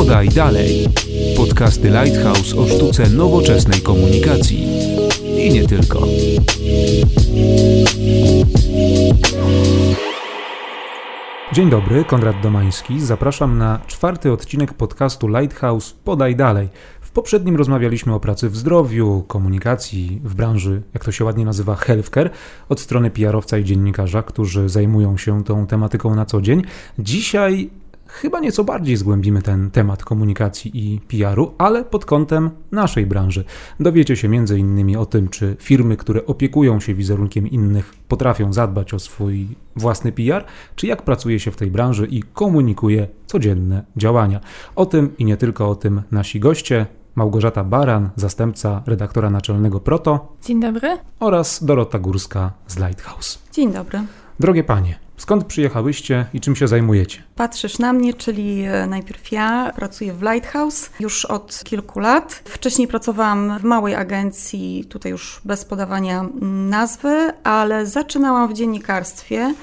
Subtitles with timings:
[0.00, 0.88] Podaj dalej.
[1.36, 4.66] Podcasty Lighthouse o sztuce nowoczesnej komunikacji.
[5.36, 6.02] I nie tylko.
[11.52, 13.00] Dzień dobry, Konrad Domański.
[13.00, 16.68] Zapraszam na czwarty odcinek podcastu Lighthouse Podaj dalej.
[17.00, 21.74] W poprzednim rozmawialiśmy o pracy w zdrowiu, komunikacji w branży, jak to się ładnie nazywa,
[21.74, 22.30] healthcare,
[22.68, 26.62] od strony PR-owca i dziennikarza, którzy zajmują się tą tematyką na co dzień.
[26.98, 27.70] Dzisiaj
[28.10, 33.44] chyba nieco bardziej zgłębimy ten temat komunikacji i PR-u, ale pod kątem naszej branży.
[33.80, 34.96] Dowiecie się m.in.
[34.96, 40.44] o tym, czy firmy, które opiekują się wizerunkiem innych, potrafią zadbać o swój własny PR,
[40.76, 44.40] czy jak pracuje się w tej branży i komunikuje codzienne działania.
[44.76, 46.86] O tym i nie tylko o tym nasi goście.
[47.14, 50.36] Małgorzata Baran, zastępca redaktora naczelnego Proto.
[50.44, 50.98] Dzień dobry.
[51.20, 53.38] Oraz Dorota Górska z Lighthouse.
[53.52, 53.98] Dzień dobry.
[54.40, 57.22] Drogie panie, skąd przyjechałyście i czym się zajmujecie?
[57.34, 62.42] Patrzysz na mnie, czyli e, najpierw ja pracuję w Lighthouse już od kilku lat.
[62.44, 69.54] Wcześniej pracowałam w małej agencji, tutaj już bez podawania nazwy, ale zaczynałam w dziennikarstwie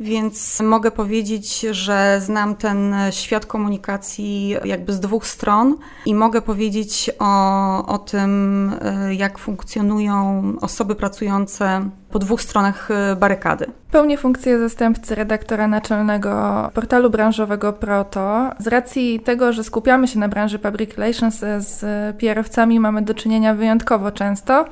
[0.00, 7.10] więc mogę powiedzieć, że znam ten świat komunikacji jakby z dwóch stron i mogę powiedzieć
[7.18, 13.66] o, o tym, e, jak funkcjonują osoby pracujące po dwóch stronach e, barykady.
[13.90, 18.50] Pełnię funkcję zastępcy redaktora naczelnego portalu branżowego Proto.
[18.58, 21.80] Z racji tego, że skupiamy się na branży public relations, z
[22.16, 24.64] PR-owcami mamy do czynienia wyjątkowo często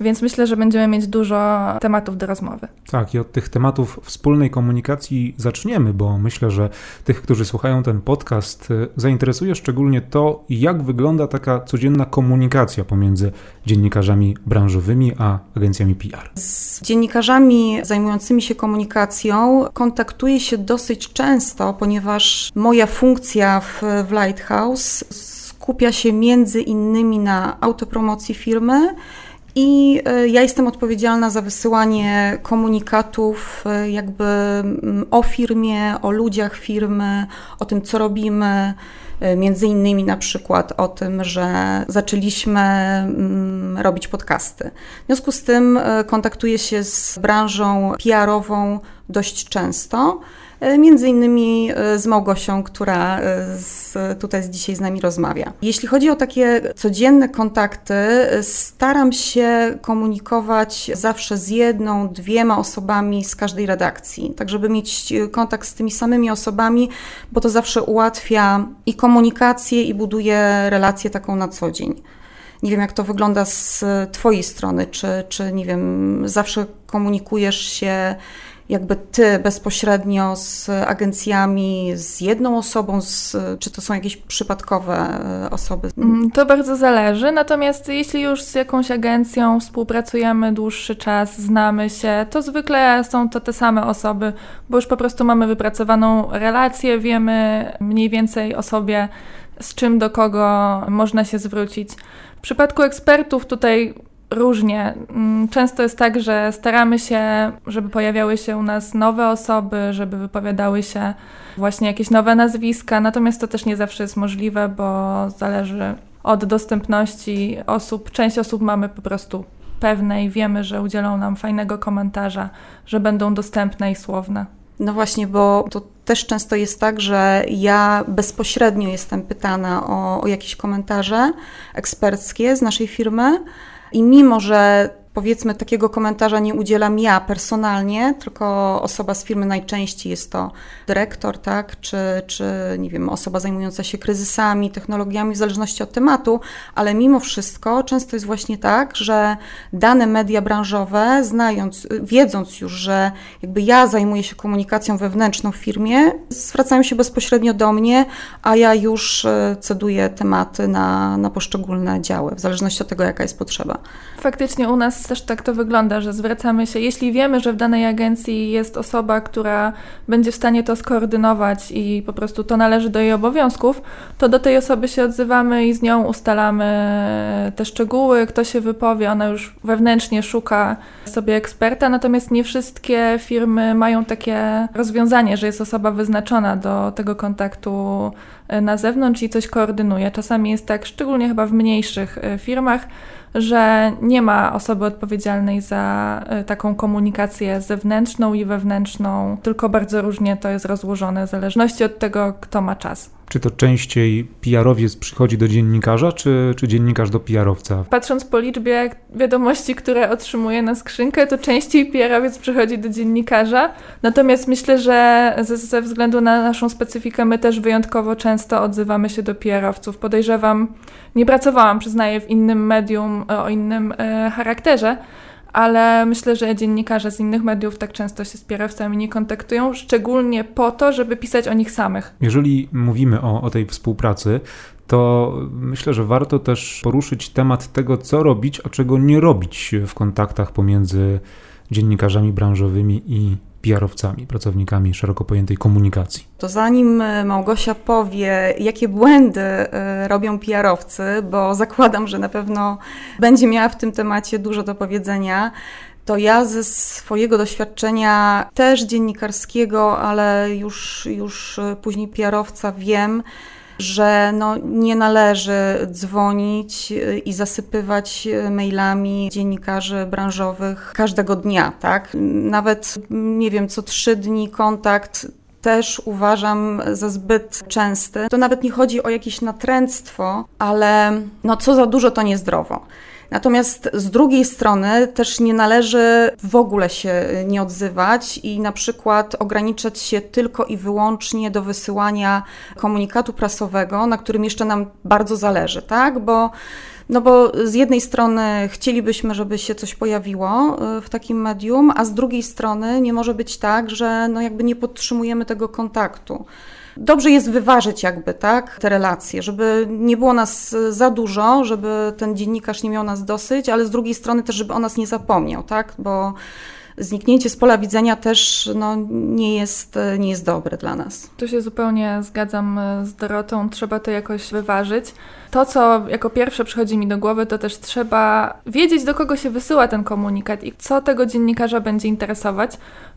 [0.00, 2.68] więc myślę, że będziemy mieć dużo tematów do rozmowy.
[2.90, 6.70] Tak, i od tych tematów wspólnej komunikacji zaczniemy, bo myślę, że
[7.04, 13.32] tych, którzy słuchają ten podcast, y, zainteresuje szczególnie to, jak wygląda taka codzienna komunikacja pomiędzy
[13.66, 16.30] dziennikarzami branżowymi a agencjami PR.
[16.34, 25.04] Z dziennikarzami zajmującymi się komunikacją kontaktuję się dosyć często, ponieważ moja funkcja w, w Lighthouse
[25.66, 28.94] skupia się między innymi na autopromocji firmy
[29.56, 36.56] i e, ja jestem odpowiedzialna za wysyłanie komunikatów e, jakby mm, o firmie, o ludziach
[36.56, 37.26] firmy,
[37.58, 38.74] o tym, co robimy.
[39.20, 41.46] E, między innymi na przykład o tym, że
[41.88, 44.70] zaczęliśmy mm, robić podcasty.
[45.02, 50.20] W związku z tym kontaktuję się z branżą PR-ową dość często.
[50.60, 53.22] E, między innymi e, z Małgosią, która e,
[53.58, 55.52] z, tutaj dzisiaj z nami rozmawia.
[55.62, 57.94] Jeśli chodzi o takie codzienne kontakty,
[58.42, 65.68] staram się komunikować zawsze z jedną, dwiema osobami z każdej redakcji, tak żeby mieć kontakt
[65.68, 66.88] z tymi samymi osobami,
[67.32, 72.02] bo to zawsze ułatwia i komunikację, i buduje relację taką na co dzień.
[72.62, 78.16] Nie wiem, jak to wygląda z Twojej strony, czy, czy nie wiem, zawsze komunikujesz się
[78.68, 84.96] jakby ty bezpośrednio z agencjami, z jedną osobą, z, czy to są jakieś przypadkowe
[85.44, 85.88] e, osoby?
[85.98, 92.26] Mm, to bardzo zależy, natomiast jeśli już z jakąś agencją współpracujemy dłuższy czas, znamy się,
[92.30, 94.32] to zwykle są to te same osoby,
[94.70, 99.08] bo już po prostu mamy wypracowaną relację, wiemy mniej więcej o sobie,
[99.60, 101.88] z czym do kogo można się zwrócić.
[102.36, 103.94] W przypadku ekspertów tutaj
[104.30, 104.94] różnie.
[105.10, 110.16] Mm, często jest tak, że staramy się, żeby pojawiały się u nas nowe osoby, żeby
[110.16, 111.14] wypowiadały się
[111.56, 117.56] właśnie jakieś nowe nazwiska, natomiast to też nie zawsze jest możliwe, bo zależy od dostępności
[117.66, 118.10] osób.
[118.10, 119.44] Część osób mamy po prostu
[119.80, 122.50] pewne i wiemy, że udzielą nam fajnego komentarza,
[122.86, 124.46] że będą dostępne i słowne.
[124.80, 130.26] No właśnie, bo to też często jest tak, że ja bezpośrednio jestem pytana o, o
[130.26, 131.32] jakieś komentarze
[131.74, 133.40] eksperckie z naszej firmy
[133.92, 138.46] i mimo, że powiedzmy takiego komentarza nie udzielam ja personalnie, tylko
[138.82, 140.52] osoba z firmy najczęściej jest to
[140.86, 141.96] dyrektor, tak, czy,
[142.26, 142.44] czy
[142.78, 146.40] nie wiem, osoba zajmująca się kryzysami, technologiami, w zależności od tematu,
[146.74, 149.36] ale mimo wszystko często jest właśnie tak, że
[149.72, 153.12] dane media branżowe, znając, wiedząc już, że
[153.42, 158.04] jakby ja zajmuję się komunikacją wewnętrzną w firmie, zwracają się bezpośrednio do mnie,
[158.42, 163.22] a ja już e, ceduję tematy na, na poszczególne działy, w zależności od tego, jaka
[163.22, 163.78] jest potrzeba.
[164.20, 167.86] Faktycznie u nas też tak to wygląda, że zwracamy się, jeśli wiemy, że w danej
[167.86, 169.72] agencji jest osoba, która
[170.08, 173.82] będzie w stanie to skoordynować i po prostu to należy do jej obowiązków,
[174.18, 176.66] to do tej osoby się odzywamy i z nią ustalamy
[177.56, 183.74] te szczegóły, kto się wypowie, ona już wewnętrznie szuka sobie eksperta, natomiast nie wszystkie firmy
[183.74, 188.12] mają takie rozwiązanie, że jest osoba wyznaczona do tego kontaktu
[188.62, 190.10] na zewnątrz i coś koordynuje.
[190.10, 192.88] Czasami jest tak, szczególnie chyba w mniejszych e, firmach,
[193.34, 200.36] że nie ma osoby odpowiedzialnej za e, taką komunikację zewnętrzną i wewnętrzną, tylko bardzo różnie
[200.36, 203.10] to jest rozłożone w zależności od tego, kto ma czas.
[203.28, 207.84] Czy to częściej PR-owiec przychodzi do dziennikarza, czy, czy dziennikarz do PR-owca?
[207.90, 213.72] Patrząc po liczbie wiadomości, które otrzymuje na skrzynkę, to częściej PR-owiec przychodzi do dziennikarza.
[214.02, 219.22] Natomiast myślę, że ze, ze względu na naszą specyfikę my też wyjątkowo często odzywamy się
[219.22, 219.98] do PR-owców.
[219.98, 220.68] Podejrzewam,
[221.14, 224.96] nie pracowałam, przyznaję, w innym medium o innym e, charakterze,
[225.56, 230.44] ale myślę, że dziennikarze z innych mediów tak często się z pierowcami nie kontaktują, szczególnie
[230.44, 232.14] po to, żeby pisać o nich samych.
[232.20, 234.40] Jeżeli mówimy o, o tej współpracy,
[234.86, 239.94] to myślę, że warto też poruszyć temat tego, co robić, a czego nie robić w
[239.94, 241.20] kontaktach pomiędzy
[241.70, 246.24] dziennikarzami branżowymi i PR-owcami, pracownikami szeroko pojętej komunikacji.
[246.38, 252.78] To zanim e, Małgosia powie, jakie błędy e, robią PR-owcy, bo zakładam, że na pewno
[253.18, 255.52] będzie miała w tym temacie dużo do powiedzenia,
[256.04, 263.22] to ja ze swojego doświadczenia też dziennikarskiego, ale już, już e, później PR-owca wiem,
[263.78, 272.08] że no, nie należy dzwonić y, i zasypywać y, mailami dziennikarzy branżowych każdego dnia, tak?
[272.34, 275.26] Nawet, nie wiem, co trzy dni kontakt
[275.66, 278.26] też uważam za zbyt częsty.
[278.30, 282.86] To nawet nie chodzi o jakieś natręctwo, ale no co za dużo to niezdrowo.
[283.30, 289.36] Natomiast z drugiej strony też nie należy w ogóle się nie odzywać i na przykład
[289.38, 292.42] ograniczać się tylko i wyłącznie do wysyłania
[292.76, 296.18] komunikatu prasowego, na którym jeszcze nam bardzo zależy, tak?
[296.18, 296.50] Bo
[297.08, 302.04] no bo z jednej strony chcielibyśmy, żeby się coś pojawiło y, w takim medium, a
[302.04, 306.44] z drugiej strony nie może być tak, że no jakby nie podtrzymujemy tego kontaktu
[306.96, 312.36] dobrze jest wyważyć jakby, tak, te relacje, żeby nie było nas za dużo, żeby ten
[312.36, 315.62] dziennikarz nie miał nas dosyć, ale z drugiej strony też, żeby o nas nie zapomniał,
[315.62, 316.34] tak, bo
[316.98, 321.30] zniknięcie z pola widzenia też no, nie, jest, nie jest dobre dla nas.
[321.36, 325.04] Tu się zupełnie zgadzam z Dorotą, trzeba to jakoś wyważyć.
[325.50, 329.50] To, co jako pierwsze przychodzi mi do głowy, to też trzeba wiedzieć, do kogo się
[329.50, 332.70] wysyła ten komunikat i co tego dziennikarza będzie interesować.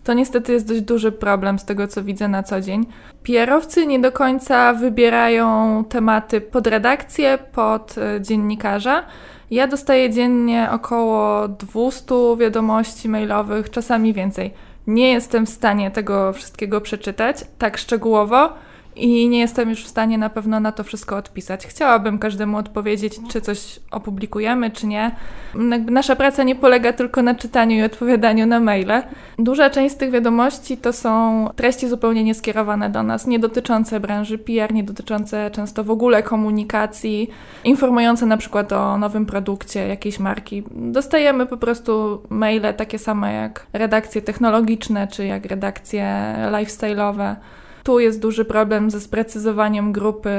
[0.04, 2.86] To niestety jest dość duży problem z tego, co widzę na co dzień.
[3.24, 9.04] PR-owcy nie do końca wybierają tematy pod redakcję, pod e, dziennikarza.
[9.52, 14.54] Ja dostaję dziennie około 200 wiadomości mailowych, czasami więcej.
[14.88, 18.54] Nie jestem w stanie tego wszystkiego przeczytać tak szczegółowo
[19.00, 21.68] i nie jestem już w stanie na pewno na to wszystko odpisać.
[21.68, 25.16] Chciałabym każdemu odpowiedzieć, czy coś opublikujemy, czy nie.
[25.92, 29.04] Nasza praca nie polega tylko na czytaniu i odpowiadaniu na maile.
[29.40, 34.38] Duża część z tych wiadomości to są treści zupełnie nieskierowane do nas, nie dotyczące branży
[34.38, 37.30] PR, nie dotyczące często w ogóle komunikacji,
[37.64, 40.64] informujące na przykład o nowym produkcie jakiejś marki.
[40.72, 47.36] Dostajemy po prostu maile takie same jak redakcje technologiczne, czy jak redakcje lifestyle'owe
[47.90, 50.30] tu jest duży problem ze sprecyzowaniem grupy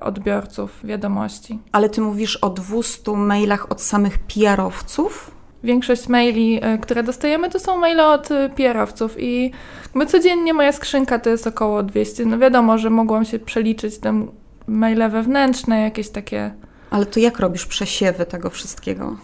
[0.00, 1.58] odbiorców wiadomości.
[1.72, 5.30] Ale ty mówisz o 200 mailach od samych PR-owców?
[5.64, 9.52] Większość maili, e, które dostajemy, to są maile od e, PR-owców i
[9.94, 12.24] my codziennie moja skrzynka to jest około 200.
[12.24, 14.30] No wiadomo, że mogłam się przeliczyć tam
[14.66, 16.54] maile wewnętrzne, jakieś takie.
[16.90, 19.16] Ale to jak robisz przesiewy tego wszystkiego?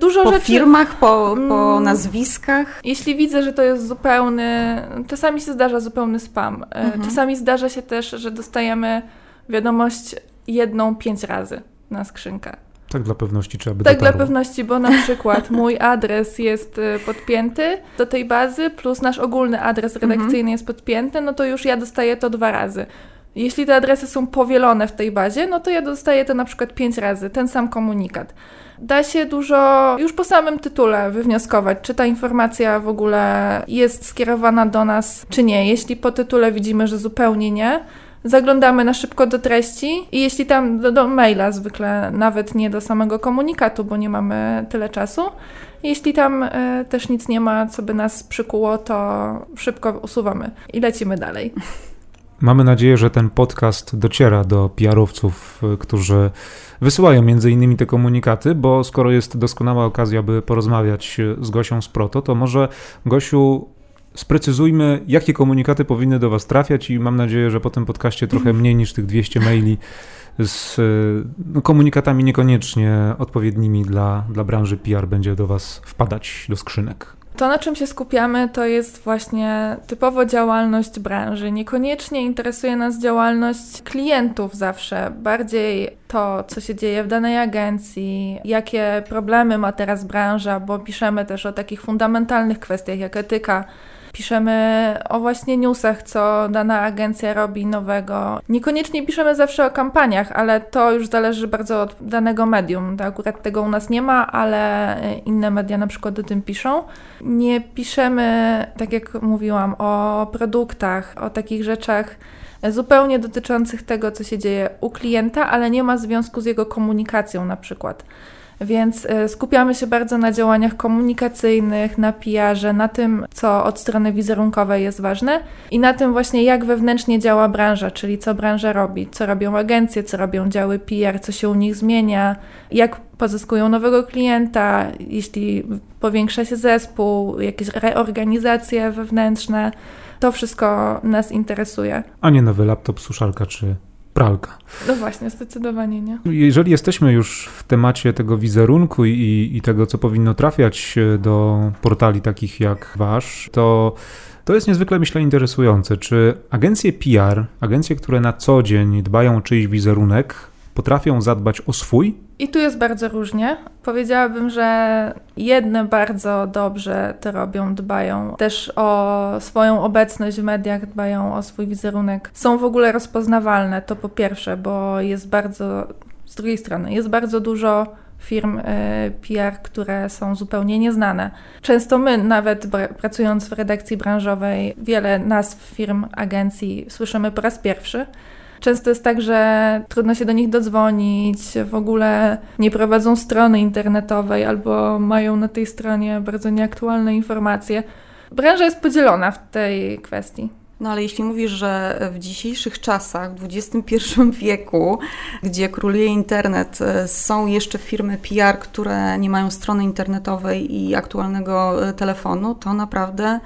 [0.00, 0.46] Dużo po rzeczy.
[0.46, 1.84] firmach, po, po mm.
[1.84, 2.80] nazwiskach?
[2.84, 4.82] Jeśli widzę, że to jest zupełny.
[5.06, 6.62] Czasami się zdarza zupełny spam.
[6.62, 7.04] E, mhm.
[7.04, 9.02] Czasami zdarza się też, że dostajemy
[9.48, 12.56] wiadomość jedną pięć razy na skrzynkę.
[12.88, 14.16] Tak dla pewności trzeba by Tak dotarło.
[14.16, 19.18] dla pewności, bo na przykład mój adres jest e, podpięty do tej bazy, plus nasz
[19.18, 20.48] ogólny adres redakcyjny mhm.
[20.48, 22.86] jest podpięty, no to już ja dostaję to dwa razy.
[23.34, 26.74] Jeśli te adresy są powielone w tej bazie, no to ja dostaję to na przykład
[26.74, 28.34] pięć razy, ten sam komunikat
[28.80, 34.66] da się dużo już po samym tytule wywnioskować, czy ta informacja w ogóle jest skierowana
[34.66, 35.68] do nas, czy nie.
[35.68, 37.80] Jeśli po tytule widzimy, że zupełnie nie,
[38.24, 42.80] zaglądamy na szybko do treści i jeśli tam do, do, maila zwykle, nawet nie do
[42.80, 45.22] samego komunikatu, bo nie mamy tyle czasu,
[45.82, 46.50] jeśli tam y,
[46.88, 48.96] też nic nie ma, co by nas przykuło, to
[49.56, 51.52] szybko usuwamy i lecimy dalej.
[52.40, 56.30] Mamy nadzieję, że ten podcast dociera do PR-owców, y, którzy
[56.80, 61.82] wysyłają między innymi te komunikaty, bo skoro jest doskonała okazja, by porozmawiać y, z Gosią
[61.82, 62.68] z Proto, to może
[63.06, 63.68] Gosiu
[64.14, 68.52] sprecyzujmy, jakie komunikaty powinny do Was trafiać i mam nadzieję, że po tym podcaście trochę
[68.52, 69.78] mniej niż tych 200 maili
[70.38, 76.56] z y, no, komunikatami niekoniecznie odpowiednimi dla, dla branży PR będzie do Was wpadać do
[76.56, 77.17] skrzynek.
[77.38, 81.52] To, na czym się skupiamy, to jest właśnie typowo działalność branży.
[81.52, 89.02] Niekoniecznie interesuje nas działalność klientów zawsze, bardziej to, co się dzieje w danej agencji, jakie
[89.08, 93.64] problemy ma teraz branża, bo piszemy też o takich fundamentalnych kwestiach jak etyka
[94.12, 98.40] Piszemy o właśnie newsach, co dana agencja robi nowego.
[98.48, 102.96] Niekoniecznie piszemy zawsze o kampaniach, ale to już zależy bardzo od danego medium.
[102.96, 106.82] To akurat tego u nas nie ma, ale inne media na przykład o tym piszą.
[107.20, 112.16] Nie piszemy, tak jak mówiłam, o produktach, o takich rzeczach
[112.70, 117.44] zupełnie dotyczących tego, co się dzieje u klienta, ale nie ma związku z jego komunikacją
[117.44, 118.04] na przykład.
[118.60, 124.12] Więc e, skupiamy się bardzo na działaniach komunikacyjnych, na PR-ze, na tym, co od strony
[124.12, 129.08] wizerunkowej jest ważne i na tym właśnie, jak wewnętrznie działa branża, czyli co branża robi,
[129.10, 132.36] co robią agencje, co robią działy PR, co się u nich zmienia,
[132.70, 135.64] jak pozyskują nowego klienta, jeśli
[136.00, 139.70] powiększa się zespół, jakieś reorganizacje wewnętrzne.
[140.20, 142.02] To wszystko nas interesuje.
[142.20, 143.76] A nie nowy laptop, suszarka czy
[144.18, 144.58] pralka.
[144.88, 146.18] No właśnie, zdecydowanie nie.
[146.24, 152.20] Jeżeli jesteśmy już w temacie tego wizerunku i, i tego, co powinno trafiać do portali
[152.20, 153.94] takich jak wasz, to
[154.44, 155.96] to jest niezwykle, myślę, interesujące.
[155.96, 160.34] Czy agencje PR, agencje, które na co dzień dbają o czyjś wizerunek,
[160.74, 162.14] potrafią zadbać o swój?
[162.38, 163.56] I tu jest bardzo różnie.
[163.82, 171.34] Powiedziałabym, że jedne bardzo dobrze to robią, dbają też o swoją obecność w mediach, dbają
[171.34, 172.30] o swój wizerunek.
[172.32, 175.86] Są w ogóle rozpoznawalne, to po pierwsze, bo jest bardzo,
[176.26, 177.86] z drugiej strony, jest bardzo dużo
[178.18, 181.30] firm e, PR, które są zupełnie nieznane.
[181.62, 182.66] Często my, nawet
[182.98, 188.06] pracując w redakcji branżowej, wiele nazw firm, agencji słyszymy po raz pierwszy.
[188.60, 194.44] Często jest tak, że trudno się do nich dodzwonić, w ogóle nie prowadzą strony internetowej
[194.44, 197.82] albo mają na tej stronie bardzo nieaktualne informacje.
[198.32, 200.48] Branża jest podzielona w tej kwestii.
[200.80, 203.96] No ale jeśli mówisz, że w dzisiejszych czasach, w XXI
[204.32, 204.98] wieku,
[205.42, 211.88] gdzie króluje internet, e, są jeszcze firmy PR, które nie mają strony internetowej i aktualnego
[211.88, 213.40] e, telefonu, to naprawdę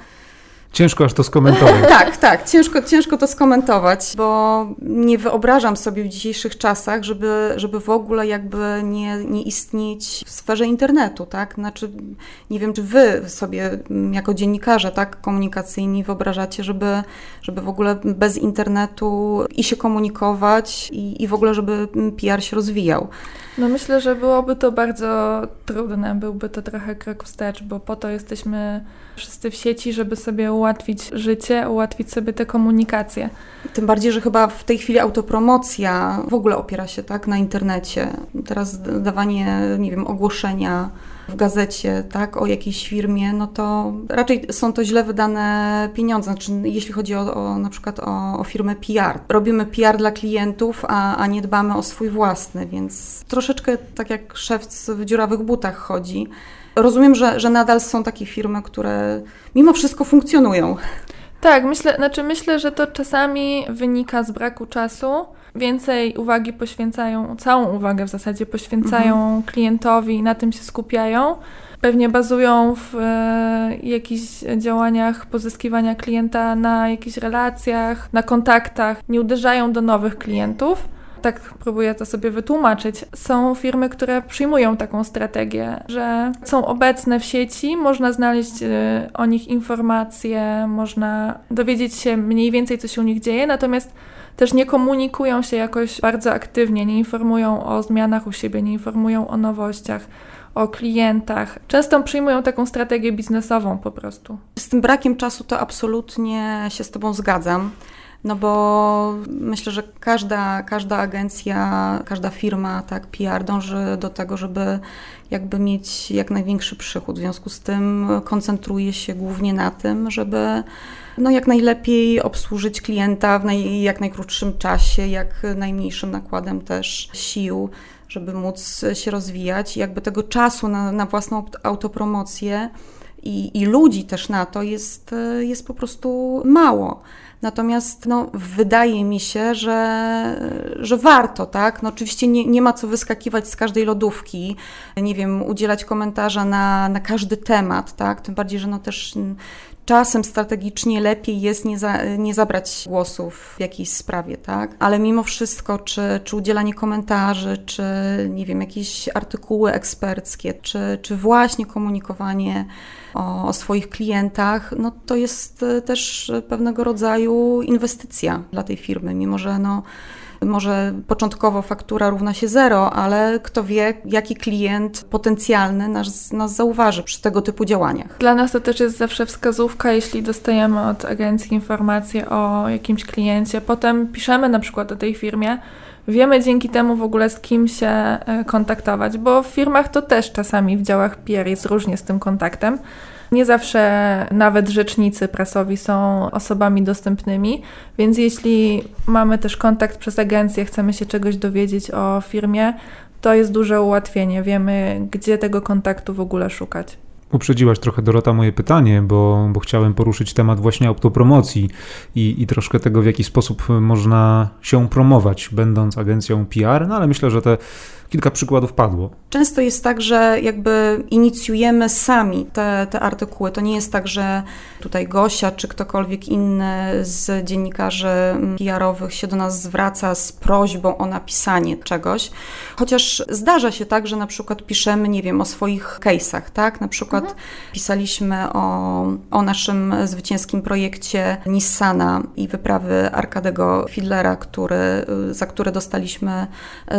[0.72, 1.88] Ciężko aż to skomentować.
[1.98, 7.80] tak, tak, ciężko, ciężko to skomentować, bo nie wyobrażam sobie w dzisiejszych czasach, żeby, żeby
[7.80, 11.54] w ogóle jakby nie, nie istnieć w sferze internetu, tak?
[11.54, 11.90] Znaczy,
[12.50, 17.02] nie wiem, czy wy sobie mm, jako dziennikarze, tak, komunikacyjni wyobrażacie, żeby,
[17.42, 21.88] żeby w ogóle bez internetu i się komunikować i, i w ogóle, żeby
[22.20, 23.08] PR się rozwijał.
[23.58, 28.08] No myślę, że byłoby to bardzo trudne, byłby to trochę krok wstecz, bo po to
[28.08, 28.84] jesteśmy
[29.16, 33.30] wszyscy w sieci, żeby sobie ułatwić życie, ułatwić sobie tę komunikację.
[33.74, 38.08] Tym bardziej, że chyba w tej chwili autopromocja w ogóle opiera się tak na internecie.
[38.46, 40.90] Teraz dawanie, nie wiem, ogłoszenia
[41.28, 46.52] w gazecie, tak, o jakiejś firmie, no to raczej są to źle wydane pieniądze, znaczy
[46.64, 49.18] jeśli chodzi o, o na przykład o, o firmę PR.
[49.28, 54.36] Robimy PR dla klientów, a, a nie dbamy o swój własny, więc troszeczkę tak jak
[54.36, 56.28] szewc w dziurawych butach chodzi.
[56.76, 59.22] Rozumiem, że, że nadal są takie firmy, które
[59.54, 60.76] mimo wszystko funkcjonują.
[61.40, 65.26] Tak, myślę, znaczy myślę, że to czasami wynika z braku czasu.
[65.54, 69.42] Więcej uwagi poświęcają, całą uwagę w zasadzie poświęcają mhm.
[69.42, 71.36] klientowi, na tym się skupiają.
[71.80, 74.22] Pewnie bazują w e, jakichś
[74.56, 80.88] działaniach pozyskiwania klienta na jakichś relacjach, na kontaktach, nie uderzają do nowych klientów
[81.22, 83.04] tak próbuję to sobie wytłumaczyć.
[83.14, 88.66] Są firmy, które przyjmują taką strategię, że są obecne w sieci, można znaleźć y,
[89.14, 93.92] o nich informacje, można dowiedzieć się mniej więcej, co się u nich dzieje, natomiast
[94.36, 99.28] też nie komunikują się jakoś bardzo aktywnie, nie informują o zmianach u siebie, nie informują
[99.28, 100.06] o nowościach
[100.54, 101.58] o klientach.
[101.68, 104.38] Często przyjmują taką strategię biznesową po prostu.
[104.58, 107.70] Z tym brakiem czasu to absolutnie się z Tobą zgadzam.
[108.24, 114.78] No bo myślę, że każda, każda agencja, każda firma, tak, PR dąży do tego, żeby
[115.30, 117.16] jakby mieć jak największy przychód.
[117.16, 120.62] W związku z tym koncentruje się głównie na tym, żeby
[121.18, 127.70] no, jak najlepiej obsłużyć klienta w naj, jak najkrótszym czasie, jak najmniejszym nakładem też sił,
[128.08, 129.76] żeby móc się rozwijać.
[129.76, 132.70] I jakby tego czasu na, na własną autopromocję
[133.22, 137.02] i, i ludzi też na to jest, jest po prostu mało.
[137.42, 140.40] Natomiast no, wydaje mi się, że,
[140.80, 141.82] że warto, tak?
[141.82, 144.56] No, oczywiście nie, nie ma co wyskakiwać z każdej lodówki,
[144.96, 148.20] nie wiem, udzielać komentarza na, na każdy temat, tak?
[148.20, 149.14] Tym bardziej, że no też
[149.84, 154.76] czasem strategicznie lepiej jest nie, za, nie zabrać głosu w jakiejś sprawie, tak?
[154.78, 157.82] Ale mimo wszystko, czy, czy udzielanie komentarzy, czy
[158.30, 162.66] nie wiem, jakieś artykuły eksperckie, czy, czy właśnie komunikowanie
[163.14, 169.14] o, o swoich klientach, no to jest e, też pewnego rodzaju inwestycja dla tej firmy,
[169.14, 169.82] mimo że no
[170.44, 177.02] Może początkowo faktura równa się zero, ale kto wie, jaki klient potencjalny nas, nas zauważy
[177.02, 178.18] przy tego typu działaniach.
[178.18, 183.60] Dla nas to też jest zawsze wskazówka, jeśli dostajemy od agencji informację o jakimś kliencie,
[183.60, 185.58] potem piszemy na przykład o tej firmie,
[186.08, 190.32] wiemy dzięki temu w ogóle z kim się e, kontaktować, bo w firmach to też
[190.32, 192.78] czasami w działach PR jest różnie z tym kontaktem.
[193.32, 197.62] Nie zawsze nawet rzecznicy prasowi są osobami dostępnymi,
[197.98, 202.74] więc jeśli mamy też kontakt przez agencję, chcemy się czegoś dowiedzieć o firmie,
[203.20, 204.42] to jest duże ułatwienie.
[204.42, 206.98] Wiemy, gdzie tego kontaktu w ogóle szukać.
[207.32, 211.70] Uprzedziłaś trochę, Dorota, moje pytanie, bo, bo chciałem poruszyć temat właśnie autopromocji
[212.14, 217.06] i, i troszkę tego, w jaki sposób można się promować, będąc agencją PR, no ale
[217.06, 217.58] myślę, że te
[218.12, 219.10] kilka przykładów padło.
[219.30, 223.50] Często jest tak, że jakby inicjujemy sami te, te artykuły.
[223.50, 224.42] To nie jest tak, że
[224.80, 228.08] tutaj Gosia czy ktokolwiek inny z dziennikarzy
[228.58, 232.30] PR-owych się do nas zwraca z prośbą o napisanie czegoś.
[232.76, 236.80] Chociaż zdarza się tak, że na przykład piszemy, nie wiem, o swoich case'ach, tak?
[236.80, 237.40] Na przykład mhm.
[237.72, 246.46] pisaliśmy o, o naszym zwycięskim projekcie Nissana i wyprawy Arkadego Fidlera, który, za które dostaliśmy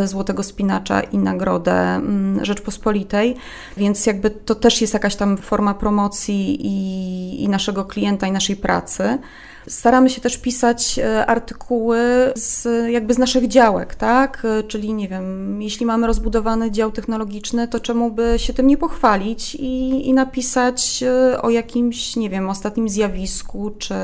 [0.04, 3.36] Złotego Spinacza i nagrodę mm, Rzeczpospolitej,
[3.76, 8.56] więc jakby to też jest jakaś tam forma promocji i, i naszego klienta, i naszej
[8.56, 9.18] pracy.
[9.68, 11.98] Staramy się też pisać e, artykuły
[12.34, 14.42] z, jakby z naszych działek, tak?
[14.44, 18.76] E, czyli nie wiem, jeśli mamy rozbudowany dział technologiczny, to czemu by się tym nie
[18.76, 23.94] pochwalić i, i napisać e, o jakimś, nie wiem, ostatnim zjawisku, czy,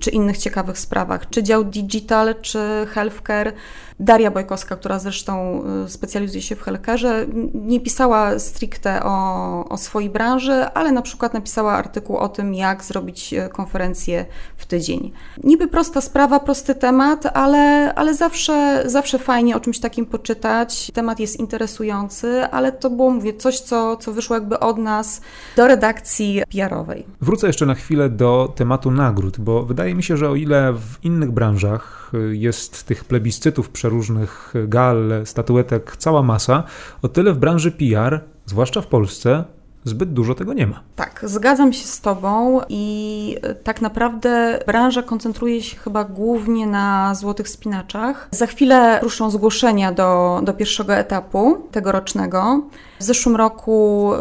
[0.00, 3.52] czy innych ciekawych sprawach, czy dział digital, czy healthcare
[4.00, 10.10] Daria Bojkowska, która zresztą y, specjalizuje się w healthcare, nie pisała stricte o, o swojej
[10.10, 14.26] branży, ale na przykład napisała artykuł o tym, jak zrobić y, konferencję
[14.56, 15.12] w tydzień.
[15.44, 20.90] Niby prosta sprawa, prosty temat, ale, ale zawsze, zawsze fajnie o czymś takim poczytać.
[20.94, 25.20] Temat jest interesujący, ale to było, mówię, coś, co, co wyszło jakby od nas
[25.56, 27.06] do redakcji PR-owej.
[27.20, 31.04] Wrócę jeszcze na chwilę do tematu nagród, bo wydaje mi się, że o ile w
[31.04, 36.62] innych branżach jest tych plebiscytów przeróżnych gal, statuetek, cała masa,
[37.02, 39.44] o tyle w branży PR, zwłaszcza w Polsce,
[39.86, 40.80] zbyt dużo tego nie ma.
[40.96, 47.14] Tak, zgadzam się z Tobą i e, tak naprawdę branża koncentruje się chyba głównie na
[47.14, 48.28] złotych spinaczach.
[48.30, 52.62] Za chwilę ruszą zgłoszenia do, do pierwszego etapu tegorocznego.
[52.98, 54.18] W zeszłym roku, y,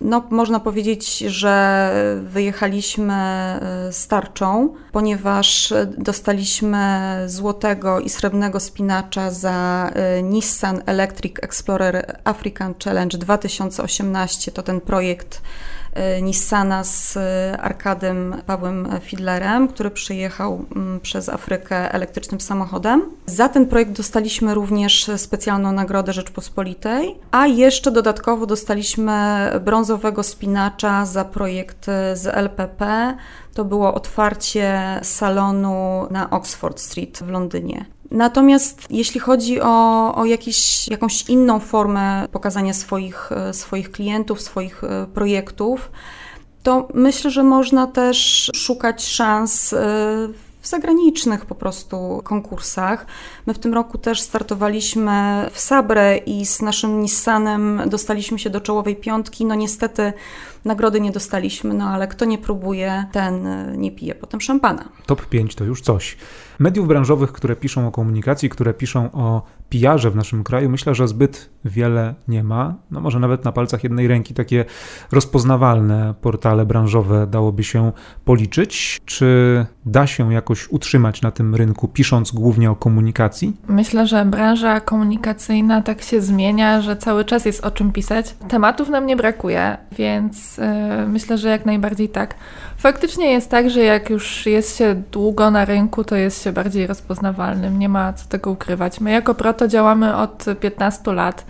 [0.00, 1.92] no, można powiedzieć, że
[2.22, 3.14] wyjechaliśmy
[3.88, 6.78] y, z tarczą, ponieważ dostaliśmy
[7.26, 14.52] złotego i srebrnego spinacza za y, Nissan Electric Explorer African Challenge 2018.
[14.52, 15.42] To ten projekt
[16.22, 23.02] Nissana z e, Arkadem Pawłem Fidlerem, który przyjechał mm, przez Afrykę elektrycznym samochodem.
[23.26, 31.24] Za ten projekt dostaliśmy również specjalną nagrodę Rzeczpospolitej, a jeszcze dodatkowo dostaliśmy brązowego spinacza za
[31.24, 33.16] projekt z LPP.
[33.54, 37.95] To było otwarcie salonu na Oxford Street w Londynie.
[38.10, 44.84] Natomiast jeśli chodzi o, o jakiś, jakąś inną formę pokazania swoich, e, swoich klientów, swoich
[44.84, 45.90] e, projektów,
[46.62, 49.76] to myślę, że można też szukać szans e,
[50.60, 53.06] w zagranicznych po prostu konkursach.
[53.46, 58.60] My w tym roku też startowaliśmy w Sabre i z naszym Nissanem dostaliśmy się do
[58.60, 59.46] czołowej piątki.
[59.46, 60.12] No niestety
[60.66, 63.46] nagrody nie dostaliśmy, no ale kto nie próbuje, ten
[63.80, 64.88] nie pije potem szampana.
[65.06, 66.16] Top 5 to już coś.
[66.58, 71.08] Mediów branżowych, które piszą o komunikacji, które piszą o PR-ze w naszym kraju, myślę, że
[71.08, 72.74] zbyt wiele nie ma.
[72.90, 74.64] No może nawet na palcach jednej ręki takie
[75.12, 77.92] rozpoznawalne portale branżowe dałoby się
[78.24, 79.00] policzyć.
[79.04, 83.56] Czy da się jakoś utrzymać na tym rynku, pisząc głównie o komunikacji?
[83.68, 88.34] Myślę, że branża komunikacyjna tak się zmienia, że cały czas jest o czym pisać.
[88.48, 92.34] Tematów nam nie brakuje, więc yy, myślę, że jak najbardziej tak.
[92.78, 96.86] Faktycznie jest tak, że jak już jest się długo na rynku, to jest się bardziej
[96.86, 97.78] rozpoznawalnym.
[97.78, 99.00] Nie ma co tego ukrywać.
[99.00, 101.46] My jako Proto działamy od 15 lat.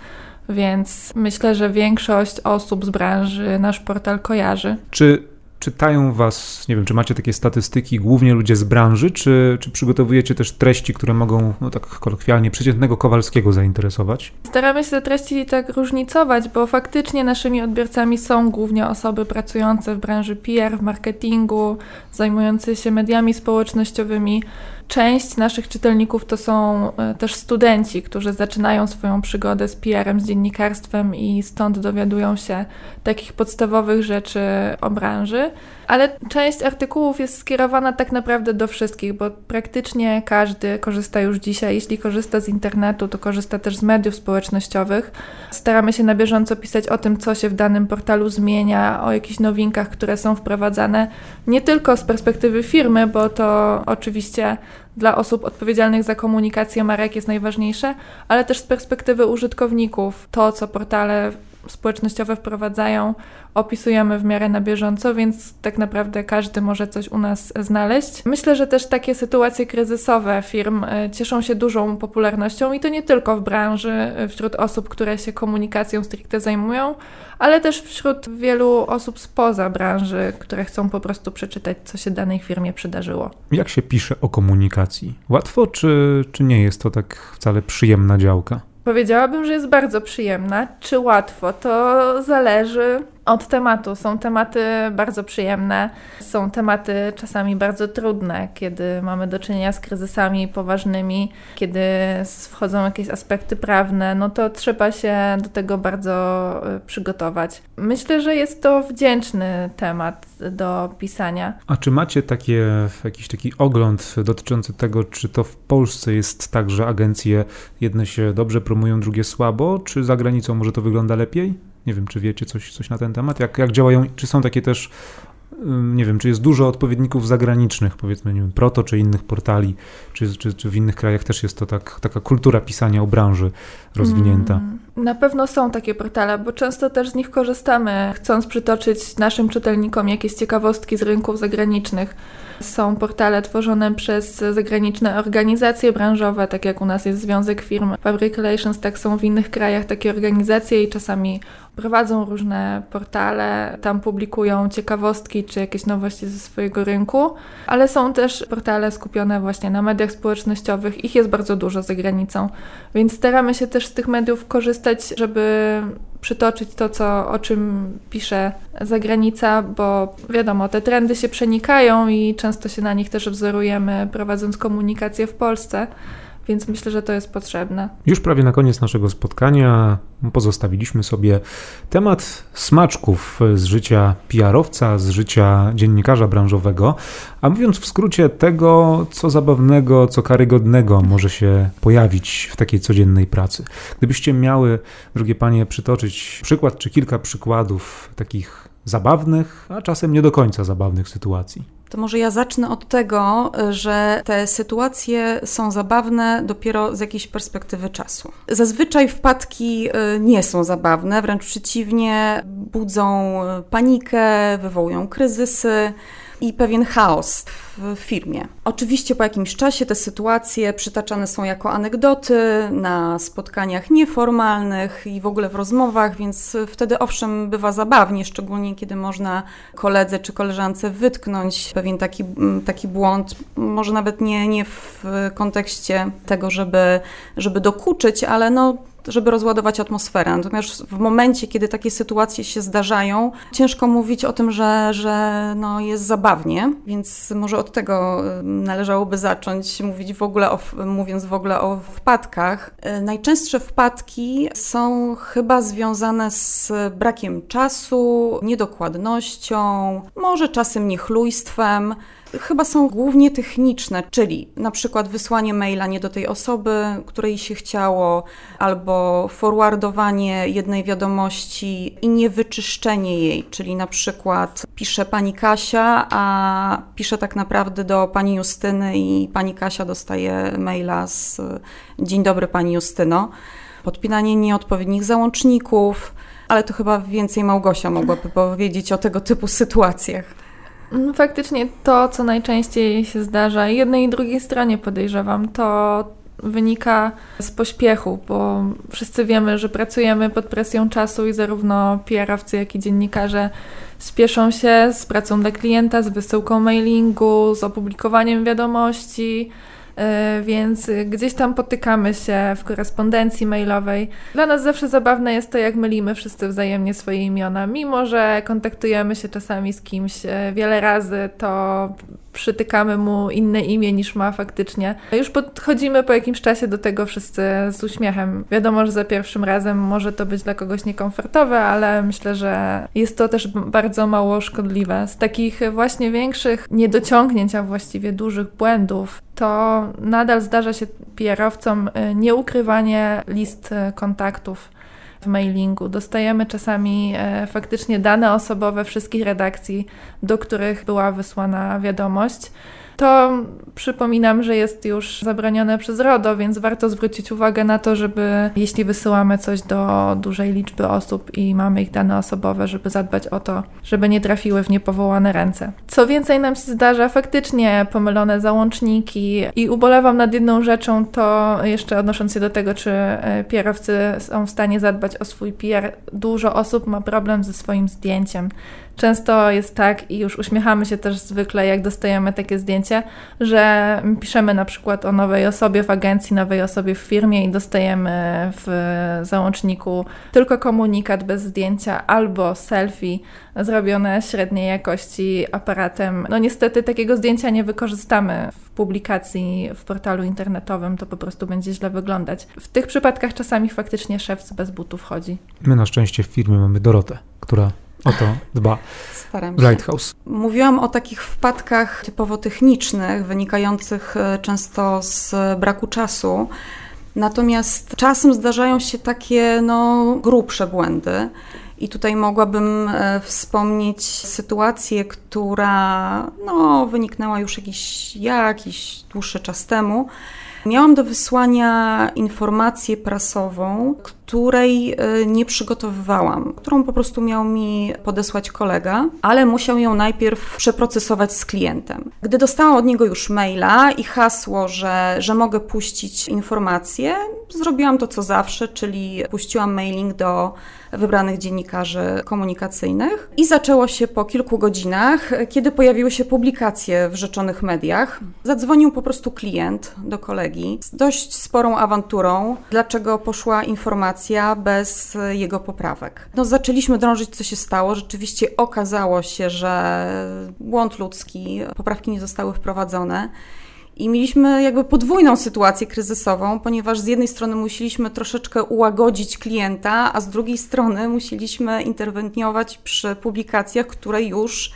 [0.49, 4.77] Więc myślę, że większość osób z branży nasz portal kojarzy.
[4.91, 5.36] Czy
[5.67, 10.35] czytają Was, nie wiem, czy macie takie statystyki, głównie ludzie z branży, czy, czy przygotowujecie
[10.35, 14.33] też treści, które mogą, no tak kolokwialnie, przeciętnego Kowalskiego zainteresować?
[14.43, 19.99] Staramy się te treści tak różnicować, bo faktycznie naszymi odbiorcami są głównie osoby pracujące w
[19.99, 21.77] branży PR, w marketingu,
[22.13, 24.43] zajmujące się mediami społecznościowymi.
[24.89, 30.27] Część naszych czytelników to są e, też studenci, którzy zaczynają swoją przygodę z PR-em, z
[30.27, 32.65] dziennikarstwem i stąd dowiadują się
[33.05, 34.41] takich podstawowych rzeczy
[34.81, 35.51] o branży.
[35.87, 41.75] ale część artykułów jest skierowana tak naprawdę do wszystkich, bo praktycznie każdy korzysta już dzisiaj.
[41.75, 45.11] Jeśli korzysta z internetu, to korzysta też z mediów społecznościowych.
[45.51, 49.41] Staramy się na bieżąco pisać o tym, co się w danym portalu zmienia, o jakichś
[49.41, 51.11] nowinkach, które są wprowadzane,
[51.47, 54.57] nie tylko z perspektywy firmy, bo to oczywiście
[54.97, 57.95] dla osób odpowiedzialnych za komunikację marek jest najważniejsze,
[58.29, 60.29] ale też z perspektywy użytkowników.
[60.31, 61.33] To, co portale
[61.69, 63.15] społecznościowe wprowadzają,
[63.55, 68.25] opisujemy w miarę na bieżąco, więc tak naprawdę każdy może coś u nas znaleźć.
[68.25, 73.03] Myślę, że też takie sytuacje kryzysowe firm e, cieszą się dużą popularnością i to nie
[73.03, 76.95] tylko w branży, e, wśród osób, które się komunikacją stricte zajmują,
[77.39, 82.39] ale też wśród wielu osób spoza branży, które chcą po prostu przeczytać, co się danej
[82.39, 83.31] firmie przydarzyło.
[83.53, 85.15] Jak się pisze o komunikacji?
[85.29, 88.61] Łatwo, czy, czy nie jest to tak wcale przyjemna działka?
[88.87, 90.69] Powiedziałabym, że jest bardzo przyjemna.
[90.81, 91.53] Czy łatwo?
[91.53, 93.97] To zależy od tematu.
[93.97, 94.61] Są tematy
[94.93, 101.81] bardzo przyjemne, są tematy czasami bardzo trudne, kiedy mamy do czynienia z kryzysami poważnymi, kiedy
[102.51, 106.17] wchodzą jakieś aspekty prawne, no to trzeba się do tego bardzo
[106.77, 107.63] y, przygotować.
[107.77, 111.59] Myślę, że jest to wdzięczny temat do pisania.
[111.67, 112.67] A czy macie takie,
[113.05, 117.45] jakiś taki ogląd dotyczący tego, czy to w Polsce jest tak, że agencje
[117.81, 121.55] jedne się dobrze promują, drugie słabo, czy za granicą może to wygląda lepiej?
[121.87, 123.41] Nie wiem, czy wiecie coś, coś na ten temat?
[123.41, 124.91] Jak, jak działają, czy są takie też,
[125.95, 129.75] nie wiem, czy jest dużo odpowiedników zagranicznych, powiedzmy, nie wiem, Proto czy innych portali,
[130.13, 133.51] czy, czy, czy w innych krajach też jest to tak, taka kultura pisania o branży
[133.97, 134.55] rozwinięta?
[134.55, 139.49] Mm, na pewno są takie portale, bo często też z nich korzystamy, chcąc przytoczyć naszym
[139.49, 142.17] czytelnikom jakieś ciekawostki z rynków zagranicznych.
[142.61, 148.37] Są portale tworzone przez zagraniczne organizacje branżowe, tak jak u nas jest Związek Firm Fabric
[148.37, 151.41] Relations, tak są w innych krajach takie organizacje i czasami
[151.77, 157.35] prowadzą różne portale, tam publikują ciekawostki czy jakieś nowości ze swojego rynku,
[157.67, 162.49] ale są też portale skupione właśnie na mediach społecznościowych, ich jest bardzo dużo za granicą,
[162.95, 165.83] więc staramy się też z tych mediów korzystać, żeby
[166.21, 172.69] przytoczyć to, co, o czym pisze zagranica, bo wiadomo, te trendy się przenikają i często
[172.69, 175.87] się na nich też wzorujemy, prowadząc komunikację w Polsce
[176.49, 177.89] więc myślę, że to jest potrzebne.
[178.07, 179.99] Już prawie na koniec naszego spotkania
[180.33, 181.41] pozostawiliśmy sobie
[181.91, 186.95] temat smaczków z życia PR-owca, z życia dziennikarza branżowego,
[187.41, 193.27] a mówiąc w skrócie tego, co zabawnego, co karygodnego może się pojawić w takiej codziennej
[193.27, 193.65] pracy.
[193.99, 194.79] Gdybyście miały,
[195.15, 201.09] drogie panie, przytoczyć przykład czy kilka przykładów takich zabawnych, a czasem nie do końca zabawnych
[201.09, 201.76] sytuacji.
[201.89, 207.91] To może ja zacznę od tego, że te sytuacje są zabawne dopiero z jakiejś perspektywy
[207.91, 208.33] czasu.
[208.49, 215.93] Zazwyczaj wpadki y, nie są zabawne, wręcz przeciwnie, budzą panikę, wywołują kryzysy
[216.41, 217.45] i pewien chaos
[217.79, 218.49] w firmie.
[218.65, 225.27] Oczywiście po jakimś czasie te sytuacje przytaczane są jako anegdoty na spotkaniach nieformalnych i w
[225.27, 229.43] ogóle w rozmowach, więc wtedy owszem bywa zabawnie, szczególnie kiedy można
[229.75, 232.25] koledze czy koleżance wytknąć pewien taki,
[232.67, 237.01] taki błąd, może nawet nie, nie w kontekście tego, żeby,
[237.37, 238.77] żeby dokuczyć, ale no
[239.09, 240.37] żeby rozładować atmosferę.
[240.37, 245.81] Natomiast w momencie, kiedy takie sytuacje się zdarzają, ciężko mówić o tym, że, że no
[245.81, 251.61] jest zabawnie, więc może od tego należałoby zacząć mówić w ogóle o, mówiąc w ogóle
[251.61, 252.75] o wpadkach.
[252.81, 261.95] E, najczęstsze wpadki są chyba związane z brakiem czasu, niedokładnością, może czasem niechlujstwem,
[262.33, 267.55] chyba są głównie techniczne, czyli na przykład wysłanie maila nie do tej osoby, której się
[267.55, 268.25] chciało,
[268.59, 277.19] albo forwardowanie jednej wiadomości i niewyczyszczenie jej, czyli na przykład pisze pani Kasia, a pisze
[277.19, 281.41] tak naprawdę do pani Justyny i pani Kasia dostaje maila z
[281.99, 283.31] Dzień dobry pani Justyno.
[283.85, 286.15] Podpinanie nieodpowiednich załączników,
[286.49, 290.46] ale to chyba więcej Małgosia mogłaby powiedzieć o tego typu sytuacjach.
[290.93, 296.05] No, faktycznie to, co najczęściej się zdarza, jednej i drugiej stronie podejrzewam, to
[296.43, 302.75] wynika z pośpiechu, bo wszyscy wiemy, że pracujemy pod presją czasu i zarówno PR-owcy, jak
[302.75, 303.51] i dziennikarze
[303.99, 309.51] spieszą się z pracą dla klienta, z wysyłką mailingu, z opublikowaniem wiadomości,
[310.43, 314.09] więc gdzieś tam potykamy się w korespondencji mailowej.
[314.35, 317.67] Dla nas zawsze zabawne jest to, jak mylimy wszyscy wzajemnie swoje imiona.
[317.67, 321.89] Mimo, że kontaktujemy się czasami z kimś e, wiele razy, to
[322.37, 324.95] przytykamy mu inne imię niż ma faktycznie.
[325.13, 328.45] Już podchodzimy po jakimś czasie do tego wszyscy z uśmiechem.
[328.51, 333.19] Wiadomo, że za pierwszym razem może to być dla kogoś niekomfortowe, ale myślę, że jest
[333.19, 335.09] to też bardzo mało szkodliwe.
[335.09, 342.15] Z takich właśnie większych niedociągnięć, a właściwie dużych błędów, to nadal zdarza się PR-owcom y,
[342.15, 344.71] nieukrywanie list y, kontaktów
[345.21, 345.89] w mailingu.
[345.89, 349.87] Dostajemy czasami e, faktycznie dane osobowe wszystkich redakcji,
[350.23, 352.53] do których była wysłana wiadomość
[352.97, 353.33] to
[353.75, 358.85] przypominam, że jest już zabronione przez RODO, więc warto zwrócić uwagę na to, żeby jeśli
[358.85, 363.63] wysyłamy coś do dużej liczby osób i mamy ich dane osobowe, żeby zadbać o to,
[363.85, 365.73] żeby nie trafiły w niepowołane ręce.
[365.87, 371.99] Co więcej nam się zdarza, faktycznie pomylone załączniki i ubolewam nad jedną rzeczą, to jeszcze
[371.99, 376.55] odnosząc się do tego, czy e, pierowcy są w stanie zadbać o swój PR, dużo
[376.55, 378.49] osób ma problem ze swoim zdjęciem.
[378.97, 383.03] Często jest tak i już uśmiechamy się też zwykle, jak dostajemy takie zdjęcie,
[383.41, 388.11] że piszemy na przykład o nowej osobie w agencji, nowej osobie w firmie i dostajemy
[388.57, 393.19] w załączniku tylko komunikat bez zdjęcia albo selfie
[393.57, 396.27] zrobione średniej jakości aparatem.
[396.31, 401.73] No niestety takiego zdjęcia nie wykorzystamy w publikacji w portalu internetowym, to po prostu będzie
[401.73, 402.47] źle wyglądać.
[402.61, 405.39] W tych przypadkach czasami faktycznie szef bez butów chodzi.
[405.63, 407.71] My na szczęście w firmie mamy Dorotę, która
[408.07, 408.79] o to dba.
[409.29, 409.69] Staram się.
[409.69, 410.15] Lighthouse.
[410.27, 416.49] Mówiłam o takich wpadkach typowo technicznych, wynikających e, często z braku czasu.
[417.17, 421.29] Natomiast czasem zdarzają się takie no, grubsze błędy.
[421.79, 430.09] I tutaj mogłabym e, wspomnieć sytuację, która no, wyniknęła już jakiś, jakiś dłuższy czas temu.
[430.67, 433.95] Miałam do wysłania informację prasową,
[434.27, 440.57] której e, nie przygotowywałam, którą po prostu miał mi podesłać kolega, ale musiał ją najpierw
[440.57, 442.11] przeprocesować z klientem.
[442.23, 447.15] Gdy dostałam od niego już maila i hasło, że, że mogę puścić informację,
[447.49, 450.53] zrobiłam to co zawsze, czyli puściłam mailing do
[450.93, 457.63] wybranych dziennikarzy komunikacyjnych i zaczęło się po kilku godzinach, kiedy pojawiły się publikacje w rzeczonych
[457.63, 458.21] mediach.
[458.45, 464.16] Zadzwonił po prostu klient do kolegi z dość sporą awanturą, dlaczego poszła informacja
[464.57, 466.29] bez jego poprawek.
[466.35, 467.95] No, zaczęliśmy drążyć, co się stało.
[467.95, 470.07] Rzeczywiście okazało się, że
[470.61, 473.29] błąd ludzki, poprawki nie zostały wprowadzone.
[473.97, 480.21] I mieliśmy jakby podwójną sytuację kryzysową, ponieważ z jednej strony musieliśmy troszeczkę ułagodzić klienta, a
[480.21, 484.73] z drugiej strony musieliśmy interweniować przy publikacjach, które już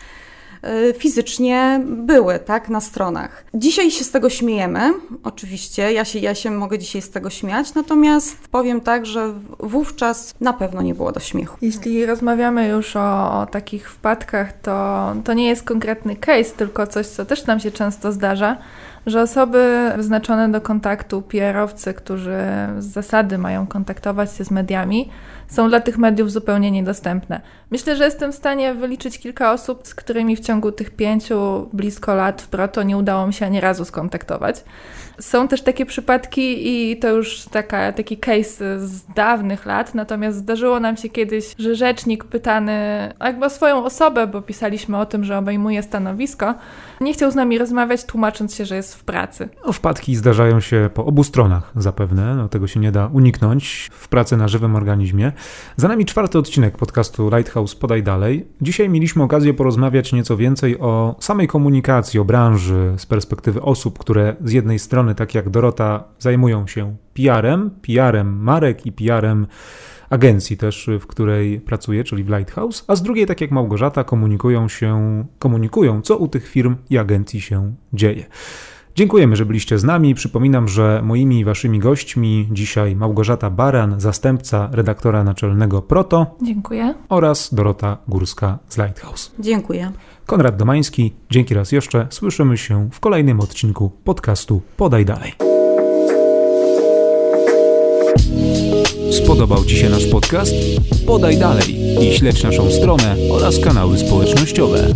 [0.99, 3.45] fizycznie były, tak, na stronach.
[3.55, 4.93] Dzisiaj się z tego śmiejemy,
[5.25, 10.35] oczywiście, ja się, ja się mogę dzisiaj z tego śmiać, natomiast powiem tak, że wówczas
[10.41, 11.57] na pewno nie było do śmiechu.
[11.63, 17.07] Jeśli rozmawiamy już o, o takich wpadkach, to, to nie jest konkretny case, tylko coś,
[17.07, 18.57] co też nam się często zdarza,
[19.07, 22.37] że osoby wyznaczone do kontaktu, PR-owcy, którzy
[22.79, 25.11] z zasady mają kontaktować się z mediami,
[25.49, 27.41] są dla tych mediów zupełnie niedostępne.
[27.71, 32.15] Myślę, że jestem w stanie wyliczyć kilka osób, z którymi w ciągu tych pięciu blisko
[32.15, 34.65] lat w Proto nie udało mi się ani razu skontaktować.
[35.21, 40.81] Są też takie przypadki i to już taka, taki case z dawnych lat, natomiast zdarzyło
[40.81, 42.73] nam się kiedyś, że rzecznik pytany
[43.21, 46.55] jakby o swoją osobę, bo pisaliśmy o tym, że obejmuje stanowisko,
[47.01, 49.49] nie chciał z nami rozmawiać, tłumacząc się, że jest w pracy.
[49.67, 54.09] No, wpadki zdarzają się po obu stronach zapewne, no, tego się nie da uniknąć w
[54.09, 55.33] pracy na żywym organizmie.
[55.77, 58.47] Za nami czwarty odcinek podcastu Lighthouse Podaj Dalej.
[58.61, 64.37] Dzisiaj mieliśmy okazję porozmawiać nieco więcej o samej komunikacji, o branży z perspektywy osób, które
[64.45, 69.47] z jednej strony, tak jak Dorota, zajmują się PR-em, PR-em marek i PR-em
[70.11, 74.69] agencji też, w której pracuję, czyli w Lighthouse, a z drugiej, tak jak Małgorzata, komunikują
[74.69, 78.27] się, komunikują, co u tych firm i agencji się dzieje.
[78.95, 80.15] Dziękujemy, że byliście z nami.
[80.15, 86.37] Przypominam, że moimi i waszymi gośćmi dzisiaj Małgorzata Baran, zastępca redaktora naczelnego Proto.
[86.43, 86.95] Dziękuję.
[87.09, 89.33] Oraz Dorota Górska z Lighthouse.
[89.39, 89.93] Dziękuję.
[90.31, 92.07] Konrad Domański, dzięki raz jeszcze.
[92.11, 95.33] Słyszymy się w kolejnym odcinku podcastu Podaj Dalej.
[99.13, 100.55] Spodobał Ci się nasz podcast?
[101.07, 104.87] Podaj dalej i śledź naszą stronę oraz kanały społecznościowe.